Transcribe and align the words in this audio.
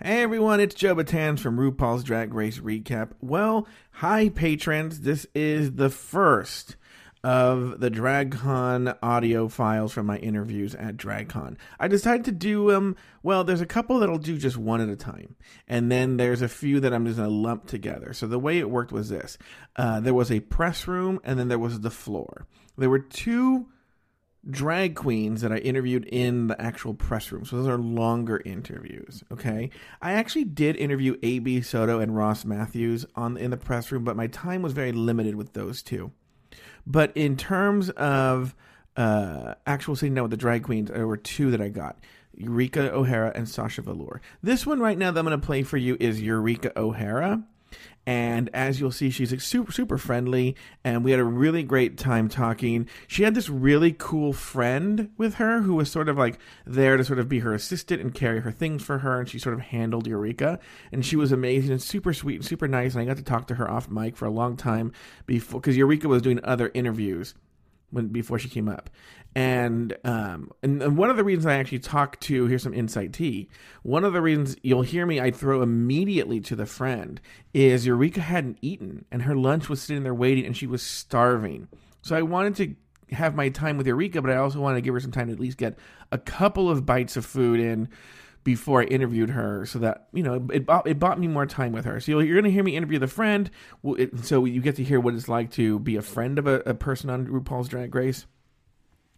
Hey 0.00 0.22
everyone, 0.22 0.58
it's 0.58 0.74
Joe 0.74 0.96
Batans 0.96 1.38
from 1.38 1.58
RuPaul's 1.58 2.02
Drag 2.02 2.34
Race 2.34 2.58
Recap. 2.58 3.10
Well, 3.20 3.68
hi 3.92 4.30
patrons. 4.30 5.02
This 5.02 5.26
is 5.32 5.72
the 5.74 5.90
first 5.90 6.76
of 7.22 7.78
the 7.78 7.90
DragCon 7.90 8.96
audio 9.00 9.46
files 9.46 9.92
from 9.92 10.06
my 10.06 10.16
interviews 10.18 10.74
at 10.74 10.96
DragCon. 10.96 11.56
I 11.78 11.86
decided 11.86 12.24
to 12.24 12.32
do 12.32 12.68
them. 12.68 12.84
Um, 12.84 12.96
well, 13.22 13.44
there's 13.44 13.60
a 13.60 13.66
couple 13.66 14.00
that 14.00 14.08
I'll 14.08 14.18
do 14.18 14.38
just 14.38 14.56
one 14.56 14.80
at 14.80 14.88
a 14.88 14.96
time, 14.96 15.36
and 15.68 15.92
then 15.92 16.16
there's 16.16 16.42
a 16.42 16.48
few 16.48 16.80
that 16.80 16.92
I'm 16.92 17.06
just 17.06 17.18
gonna 17.18 17.28
lump 17.28 17.66
together. 17.66 18.12
So 18.12 18.26
the 18.26 18.40
way 18.40 18.58
it 18.58 18.70
worked 18.70 18.90
was 18.90 19.10
this: 19.10 19.38
uh, 19.76 20.00
there 20.00 20.14
was 20.14 20.32
a 20.32 20.40
press 20.40 20.88
room, 20.88 21.20
and 21.22 21.38
then 21.38 21.46
there 21.46 21.60
was 21.60 21.80
the 21.80 21.90
floor. 21.90 22.46
There 22.76 22.90
were 22.90 22.98
two 22.98 23.68
drag 24.50 24.96
queens 24.96 25.40
that 25.42 25.52
I 25.52 25.58
interviewed 25.58 26.04
in 26.06 26.48
the 26.48 26.60
actual 26.60 26.94
press 26.94 27.30
room. 27.30 27.44
So 27.44 27.56
those 27.56 27.68
are 27.68 27.78
longer 27.78 28.42
interviews. 28.44 29.22
Okay, 29.30 29.70
I 30.00 30.12
actually 30.12 30.44
did 30.44 30.76
interview 30.76 31.16
AB 31.22 31.62
Soto 31.62 32.00
and 32.00 32.16
Ross 32.16 32.44
Mathews 32.44 33.06
on 33.14 33.36
in 33.36 33.50
the 33.50 33.56
press 33.56 33.92
room, 33.92 34.04
but 34.04 34.16
my 34.16 34.26
time 34.26 34.62
was 34.62 34.72
very 34.72 34.92
limited 34.92 35.36
with 35.36 35.52
those 35.52 35.82
two. 35.82 36.10
But 36.86 37.12
in 37.14 37.36
terms 37.36 37.90
of 37.90 38.54
uh, 38.96 39.54
actual 39.66 39.94
sitting 39.96 40.14
down 40.14 40.24
with 40.24 40.32
the 40.32 40.36
drag 40.36 40.64
queens, 40.64 40.90
there 40.90 41.06
were 41.06 41.16
two 41.16 41.50
that 41.52 41.60
I 41.60 41.68
got. 41.68 41.98
Eureka 42.34 42.92
O'Hara 42.92 43.30
and 43.34 43.48
Sasha 43.48 43.82
Velour. 43.82 44.20
This 44.42 44.66
one 44.66 44.80
right 44.80 44.98
now 44.98 45.10
that 45.10 45.20
I'm 45.20 45.26
going 45.26 45.38
to 45.38 45.46
play 45.46 45.62
for 45.62 45.76
you 45.76 45.96
is 46.00 46.20
Eureka 46.20 46.72
O'Hara. 46.76 47.42
And 48.04 48.50
as 48.52 48.80
you'll 48.80 48.90
see, 48.90 49.10
she's 49.10 49.42
super, 49.44 49.70
super 49.70 49.96
friendly, 49.96 50.56
and 50.82 51.04
we 51.04 51.12
had 51.12 51.20
a 51.20 51.24
really 51.24 51.62
great 51.62 51.96
time 51.96 52.28
talking. 52.28 52.88
She 53.06 53.22
had 53.22 53.34
this 53.34 53.48
really 53.48 53.94
cool 53.96 54.32
friend 54.32 55.10
with 55.16 55.34
her 55.34 55.60
who 55.60 55.74
was 55.74 55.90
sort 55.90 56.08
of 56.08 56.18
like 56.18 56.38
there 56.66 56.96
to 56.96 57.04
sort 57.04 57.20
of 57.20 57.28
be 57.28 57.38
her 57.40 57.54
assistant 57.54 58.00
and 58.00 58.12
carry 58.12 58.40
her 58.40 58.50
things 58.50 58.82
for 58.82 58.98
her, 58.98 59.20
and 59.20 59.28
she 59.28 59.38
sort 59.38 59.54
of 59.54 59.60
handled 59.60 60.08
Eureka. 60.08 60.58
And 60.90 61.06
she 61.06 61.14
was 61.14 61.30
amazing 61.30 61.70
and 61.70 61.82
super 61.82 62.12
sweet 62.12 62.36
and 62.36 62.44
super 62.44 62.66
nice. 62.66 62.94
And 62.94 63.02
I 63.02 63.04
got 63.04 63.18
to 63.18 63.22
talk 63.22 63.46
to 63.48 63.54
her 63.54 63.70
off 63.70 63.88
mic 63.88 64.16
for 64.16 64.26
a 64.26 64.30
long 64.30 64.56
time 64.56 64.92
before, 65.26 65.60
because 65.60 65.76
Eureka 65.76 66.08
was 66.08 66.22
doing 66.22 66.40
other 66.42 66.72
interviews 66.74 67.34
when 67.92 68.08
before 68.08 68.38
she 68.38 68.48
came 68.48 68.68
up. 68.68 68.90
And 69.34 69.96
um 70.04 70.50
and, 70.62 70.82
and 70.82 70.96
one 70.96 71.10
of 71.10 71.16
the 71.16 71.24
reasons 71.24 71.46
I 71.46 71.54
actually 71.54 71.78
talked 71.78 72.20
to 72.22 72.46
here's 72.46 72.62
some 72.62 72.74
insight 72.74 73.12
tea. 73.12 73.48
One 73.82 74.04
of 74.04 74.12
the 74.12 74.20
reasons 74.20 74.56
you'll 74.62 74.82
hear 74.82 75.06
me 75.06 75.20
I 75.20 75.30
throw 75.30 75.62
immediately 75.62 76.40
to 76.40 76.56
the 76.56 76.66
friend 76.66 77.20
is 77.54 77.86
Eureka 77.86 78.20
hadn't 78.20 78.58
eaten 78.60 79.04
and 79.10 79.22
her 79.22 79.36
lunch 79.36 79.68
was 79.68 79.80
sitting 79.80 80.02
there 80.02 80.14
waiting 80.14 80.44
and 80.44 80.56
she 80.56 80.66
was 80.66 80.82
starving. 80.82 81.68
So 82.02 82.16
I 82.16 82.22
wanted 82.22 82.56
to 82.56 83.14
have 83.14 83.34
my 83.34 83.48
time 83.48 83.76
with 83.76 83.86
Eureka, 83.86 84.20
but 84.22 84.30
I 84.30 84.36
also 84.36 84.60
wanted 84.60 84.76
to 84.76 84.80
give 84.82 84.94
her 84.94 85.00
some 85.00 85.12
time 85.12 85.28
to 85.28 85.32
at 85.32 85.40
least 85.40 85.58
get 85.58 85.78
a 86.10 86.18
couple 86.18 86.70
of 86.70 86.86
bites 86.86 87.16
of 87.16 87.24
food 87.24 87.60
in 87.60 87.88
before 88.44 88.82
I 88.82 88.84
interviewed 88.84 89.30
her, 89.30 89.66
so 89.66 89.78
that 89.80 90.08
you 90.12 90.22
know 90.22 90.46
it 90.52 90.66
bought, 90.66 90.86
it 90.86 90.98
bought 90.98 91.18
me 91.18 91.28
more 91.28 91.46
time 91.46 91.72
with 91.72 91.84
her. 91.84 92.00
So 92.00 92.18
you're 92.18 92.34
going 92.34 92.44
to 92.44 92.50
hear 92.50 92.64
me 92.64 92.76
interview 92.76 92.98
the 92.98 93.08
friend, 93.08 93.50
so 94.22 94.44
you 94.44 94.60
get 94.60 94.76
to 94.76 94.84
hear 94.84 95.00
what 95.00 95.14
it's 95.14 95.28
like 95.28 95.50
to 95.52 95.78
be 95.78 95.96
a 95.96 96.02
friend 96.02 96.38
of 96.38 96.46
a, 96.46 96.60
a 96.60 96.74
person 96.74 97.10
on 97.10 97.26
RuPaul's 97.26 97.68
Drag 97.68 97.94
Race 97.94 98.26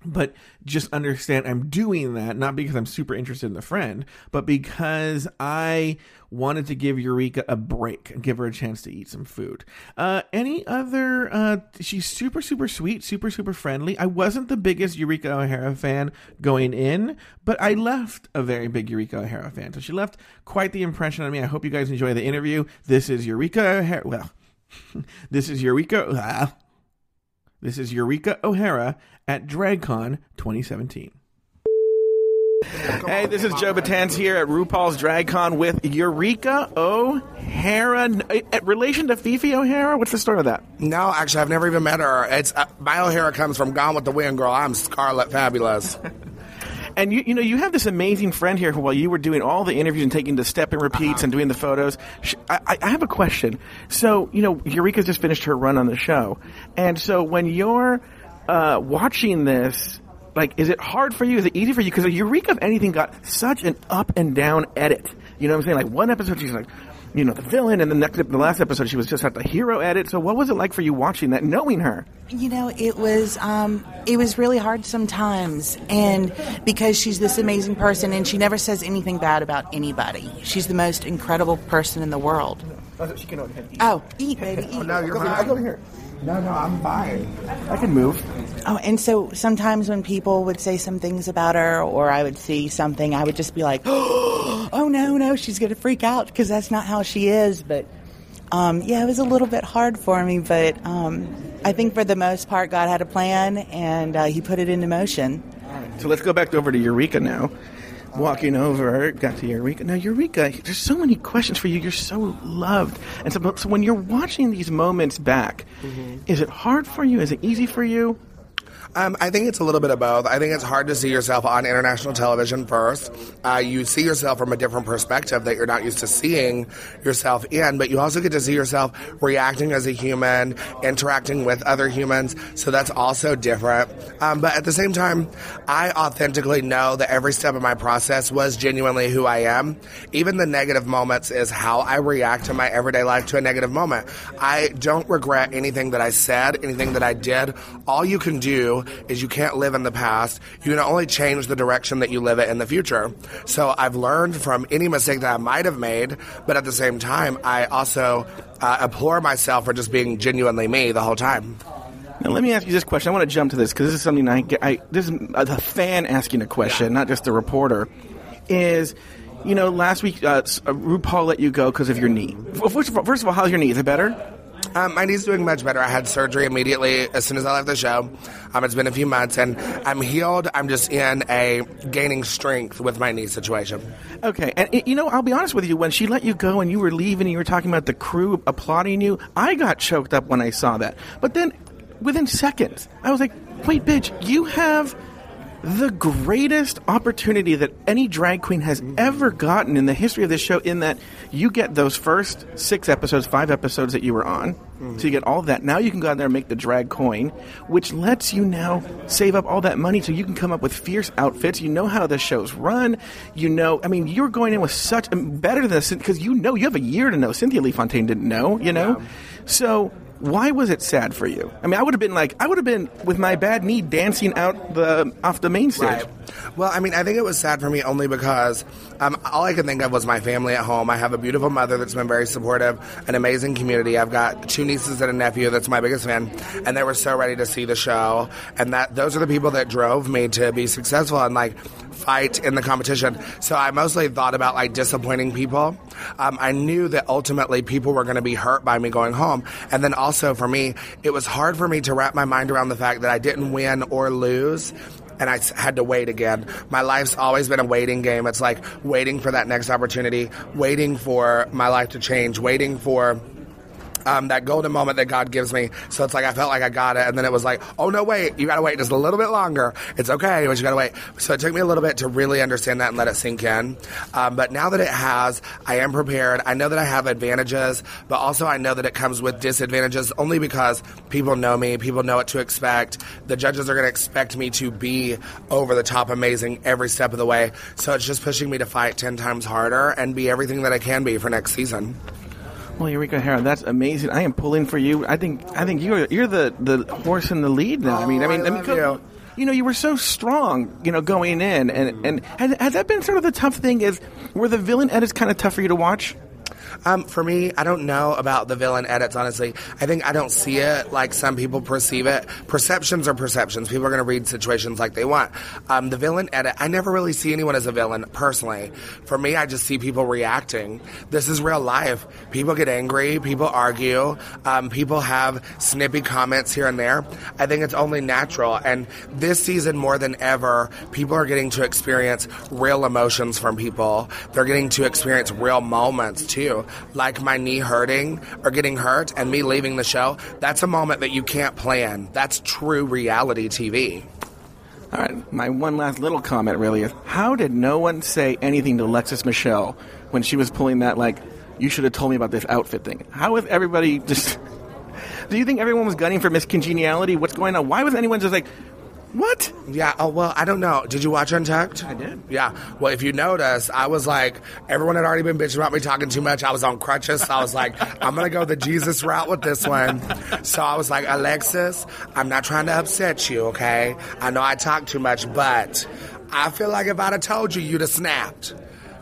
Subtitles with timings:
[0.05, 4.47] but just understand I'm doing that not because I'm super interested in the friend, but
[4.47, 5.99] because I
[6.31, 9.65] wanted to give Eureka a break and give her a chance to eat some food.
[9.97, 11.33] Uh, any other?
[11.33, 13.97] Uh, she's super, super sweet, super, super friendly.
[13.99, 18.91] I wasn't the biggest Eureka O'Hara fan going in, but I left a very big
[18.91, 19.73] Eureka O'Hara fan.
[19.73, 21.41] So she left quite the impression on me.
[21.41, 22.65] I hope you guys enjoy the interview.
[22.87, 24.03] This is Eureka O'Hara.
[24.05, 24.31] Well,
[25.31, 26.55] this is Eureka.
[27.65, 31.11] This is Eureka O'Hara at DragCon 2017.
[33.07, 38.05] Hey, this is Joe Batans here at RuPaul's DragCon with Eureka O'Hara.
[38.05, 40.63] In relation to Phi Phi O'Hara, what's the story with that?
[40.79, 42.27] No, actually, I've never even met her.
[42.27, 44.52] It's uh, my O'Hara comes from Gone with the Wind, girl.
[44.52, 45.98] I'm Scarlett Fabulous.
[46.97, 49.43] And you, you know, you have this amazing friend here who, while you were doing
[49.43, 51.25] all the interviews and taking the step and repeats uh-huh.
[51.25, 53.59] and doing the photos, she, I, I have a question.
[53.89, 56.39] So, you know, Eureka's just finished her run on the show.
[56.77, 58.01] And so when you're
[58.49, 60.01] uh, watching this,
[60.37, 61.39] like, is it hard for you?
[61.39, 61.91] Is it easy for you?
[61.91, 65.09] Because Eureka, if anything, got such an up and down edit.
[65.39, 65.77] You know what I'm saying?
[65.77, 66.67] Like, one episode she's like,
[67.14, 69.42] you know, the villain, and the next, the last episode, she was just at the
[69.42, 70.11] hero edit.
[70.11, 72.05] So, what was it like for you watching that, knowing her?
[72.29, 77.77] You know, it was um, it was really hard sometimes, and because she's this amazing
[77.77, 80.30] person, and she never says anything bad about anybody.
[80.42, 82.64] She's the most incredible person in the world.
[82.98, 83.79] Oh, she can eat.
[83.81, 84.75] Oh, eat, baby, eat.
[84.75, 85.29] Oh, no, you're fine.
[85.29, 85.79] I'll go here.
[86.23, 87.27] No, no, I'm fine.
[87.69, 88.23] I can move.
[88.67, 92.39] Oh, and so sometimes when people would say some things about her, or I would
[92.39, 93.83] see something, I would just be like,
[94.74, 97.62] "Oh no, no, she's gonna freak out," because that's not how she is.
[97.62, 97.86] But
[98.52, 102.05] um, yeah, it was a little bit hard for me, but um, I think for
[102.05, 105.42] the most part, God had a plan, and uh, He put it into motion.
[105.98, 107.51] So let's go back over to Eureka now
[108.17, 109.84] walking over, got to Eureka.
[109.84, 111.80] Now, Eureka, there's so many questions for you.
[111.80, 112.98] You're so loved.
[113.24, 116.18] And so, so when you're watching these moments back, mm-hmm.
[116.27, 117.20] is it hard for you?
[117.20, 118.18] Is it easy for you?
[118.95, 120.27] Um, I think it's a little bit of both.
[120.27, 123.12] I think it's hard to see yourself on international television first.
[123.45, 126.67] Uh, you see yourself from a different perspective that you're not used to seeing
[127.05, 131.62] yourself in, but you also get to see yourself reacting as a human, interacting with
[131.62, 132.37] other humans.
[132.55, 133.90] So that's also different.
[134.20, 135.28] Um, but at the same time,
[135.69, 139.76] I authentically know that every step of my process was genuinely who I am.
[140.12, 143.70] Even the negative moments is how I react in my everyday life to a negative
[143.70, 144.08] moment.
[144.40, 147.55] I don't regret anything that I said, anything that I did.
[147.87, 148.74] All you can do
[149.08, 150.40] is you can't live in the past.
[150.64, 153.12] You can only change the direction that you live it in the future.
[153.46, 156.16] So I've learned from any mistake that I might have made,
[156.46, 158.26] but at the same time, I also
[158.60, 161.58] uh, abhor myself for just being genuinely me the whole time.
[162.20, 163.10] Now, let me ask you this question.
[163.10, 164.60] I want to jump to this because this is something I get.
[164.62, 166.99] I, this is a fan asking a question, yeah.
[166.99, 167.88] not just a reporter.
[168.49, 168.94] Is
[169.44, 172.37] you know, last week uh, RuPaul let you go because of your knee.
[172.54, 173.70] First of, all, first of all, how's your knee?
[173.70, 174.33] Is it better?
[174.75, 175.79] Um, my knee's doing much better.
[175.79, 178.11] I had surgery immediately as soon as I left the show.
[178.53, 179.56] Um, it's been a few months, and
[179.87, 180.49] I'm healed.
[180.53, 183.94] I'm just in a gaining strength with my knee situation.
[184.25, 185.76] Okay, and you know, I'll be honest with you.
[185.76, 187.94] When she let you go and you were leaving, and you were talking about the
[187.94, 189.19] crew applauding you.
[189.37, 190.97] I got choked up when I saw that.
[191.21, 191.53] But then,
[192.00, 193.32] within seconds, I was like,
[193.67, 194.94] "Wait, bitch, you have."
[195.65, 200.43] the greatest opportunity that any drag queen has ever gotten in the history of this
[200.43, 200.59] show.
[200.59, 200.99] In that
[201.31, 205.25] you get those first six episodes, five episodes that you were on, so you get
[205.25, 205.62] all that.
[205.62, 207.29] Now you can go out there and make the drag coin,
[207.69, 210.73] which lets you now save up all that money so you can come up with
[210.73, 211.61] fierce outfits.
[211.61, 212.97] You know how the show's run.
[213.35, 216.55] You know, I mean, you're going in with such better than this because you know
[216.55, 217.32] you have a year to know.
[217.32, 219.00] Cynthia Lee Fontaine didn't know, you know,
[219.47, 219.93] so
[220.25, 221.53] why was it sad for you?
[221.62, 223.82] I mean, I would have been like, I would have been with my bad knee
[223.82, 225.85] dancing out the off the main stage.
[225.85, 226.06] Right.
[226.56, 228.65] Well, I mean, I think it was sad for me only because
[229.00, 230.88] um, all I could think of was my family at home.
[230.88, 233.99] I have a beautiful mother that's been very supportive, an amazing community.
[233.99, 236.31] I've got two nieces and a nephew that's my biggest fan,
[236.65, 238.31] and they were so ready to see the show.
[238.56, 241.59] And that those are the people that drove me to be successful and like
[241.94, 243.19] fight in the competition.
[243.41, 245.76] So I mostly thought about like disappointing people.
[246.19, 249.44] Um, I knew that ultimately people were going to be hurt by me going home,
[249.71, 252.69] and then also for me, it was hard for me to wrap my mind around
[252.69, 254.72] the fact that I didn't win or lose
[255.20, 256.46] and I had to wait again.
[256.70, 258.26] My life's always been a waiting game.
[258.26, 263.20] It's like waiting for that next opportunity, waiting for my life to change, waiting for
[264.06, 265.70] um, that golden moment that God gives me.
[265.90, 267.90] So it's like I felt like I got it, and then it was like, oh
[267.90, 269.74] no, wait, you got to wait just a little bit longer.
[269.96, 270.92] It's okay, but you got to wait.
[271.18, 273.42] So it took me a little bit to really understand that and let it sink
[273.42, 273.76] in.
[274.12, 276.40] Um, but now that it has, I am prepared.
[276.46, 280.12] I know that I have advantages, but also I know that it comes with disadvantages
[280.18, 282.98] only because people know me, people know what to expect.
[283.26, 285.16] The judges are to expect me to be
[285.50, 287.52] over the top amazing every step of the way.
[287.76, 290.78] So it's just pushing me to fight 10 times harder and be everything that I
[290.78, 291.96] can be for next season.
[292.79, 294.11] Well, Eureka Hera, that's amazing.
[294.11, 295.06] I am pulling for you.
[295.06, 297.99] I think I think you're you're the, the horse in the lead now.
[297.99, 299.00] I mean, I Oh, mean, I mean, oh, love co- you.
[299.37, 302.87] you know, you were so strong, you know, going in, and and had, had that
[302.88, 303.81] been sort of the tough thing?
[303.81, 304.00] Is
[304.35, 306.17] were the villain edits kind of tough for you to watch?
[306.84, 309.55] Um, for me, I don't know about the villain edits, honestly.
[309.81, 312.26] I think I don't see it like some people perceive it.
[312.46, 313.69] Perceptions are perceptions.
[313.69, 315.32] People are going to read situations like they want.
[315.69, 318.70] Um, the villain edit, I never really see anyone as a villain, personally.
[319.05, 320.81] For me, I just see people reacting.
[321.11, 322.06] This is real life.
[322.31, 327.05] People get angry, people argue, um, people have snippy comments here and there.
[327.38, 328.55] I think it's only natural.
[328.56, 334.11] And this season, more than ever, people are getting to experience real emotions from people.
[334.32, 336.53] They're getting to experience real moments, too
[336.94, 341.00] like my knee hurting or getting hurt and me leaving the show, that's a moment
[341.00, 342.08] that you can't plan.
[342.12, 344.04] That's true reality TV.
[344.92, 348.78] All right, my one last little comment really is: How did no one say anything
[348.78, 349.76] to Alexis Michelle
[350.10, 351.18] when she was pulling that like,
[351.58, 353.04] "You should have told me about this outfit thing"?
[353.10, 354.38] How was everybody just?
[355.30, 357.16] Do you think everyone was gunning for Miss Congeniality?
[357.16, 357.66] What's going on?
[357.66, 358.46] Why was anyone just like,
[359.14, 360.84] "What?" Yeah, oh, well, I don't know.
[360.87, 361.84] Did you watch Untucked?
[361.84, 362.22] I did.
[362.28, 362.55] Yeah.
[362.81, 364.37] Well, if you notice, I was like,
[364.69, 366.44] everyone had already been bitching about me talking too much.
[366.44, 367.22] I was on crutches.
[367.22, 370.02] So I was like, I'm going to go the Jesus route with this one.
[370.44, 373.96] So I was like, Alexis, I'm not trying to upset you, okay?
[374.20, 375.87] I know I talk too much, but
[376.31, 378.55] I feel like if I'd have told you, you'd have snapped.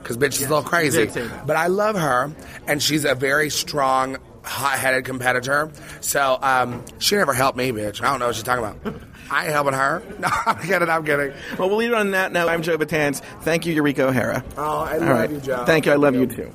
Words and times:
Because 0.02 0.16
bitch 0.16 0.40
is 0.40 0.42
a 0.42 0.48
little 0.48 0.62
crazy. 0.62 1.06
did 1.06 1.12
say 1.12 1.26
that. 1.26 1.46
But 1.46 1.56
I 1.56 1.68
love 1.68 1.96
her, 1.96 2.34
and 2.66 2.82
she's 2.82 3.04
a 3.04 3.14
very 3.14 3.50
strong, 3.50 4.18
hot-headed 4.42 5.04
competitor. 5.04 5.70
So 6.00 6.38
um, 6.42 6.84
she 6.98 7.16
never 7.16 7.32
helped 7.32 7.56
me, 7.56 7.70
bitch. 7.70 8.02
I 8.02 8.10
don't 8.10 8.18
know 8.20 8.26
what 8.26 8.34
she's 8.34 8.44
talking 8.44 8.64
about. 8.64 9.02
I 9.32 9.44
ain't 9.44 9.52
helping 9.52 9.72
her. 9.74 10.02
No, 10.20 10.28
I'm 10.46 10.58
kidding. 10.58 10.88
I'm 10.88 11.04
kidding. 11.04 11.32
Well, 11.58 11.68
we'll 11.68 11.78
leave 11.78 11.90
it 11.90 11.96
on 11.96 12.12
that 12.12 12.32
note. 12.32 12.48
I'm 12.48 12.62
Joe 12.62 12.78
Batanz. 12.78 13.20
Thank 13.42 13.66
you, 13.66 13.72
Eureka 13.72 14.06
O'Hara. 14.08 14.44
Oh, 14.56 14.62
I 14.80 14.94
All 14.94 15.00
love 15.00 15.08
right. 15.08 15.30
you, 15.30 15.40
Joe. 15.40 15.64
Thank 15.64 15.86
you. 15.86 15.92
I 15.92 15.96
love 15.96 16.14
you 16.14 16.26
too. 16.26 16.50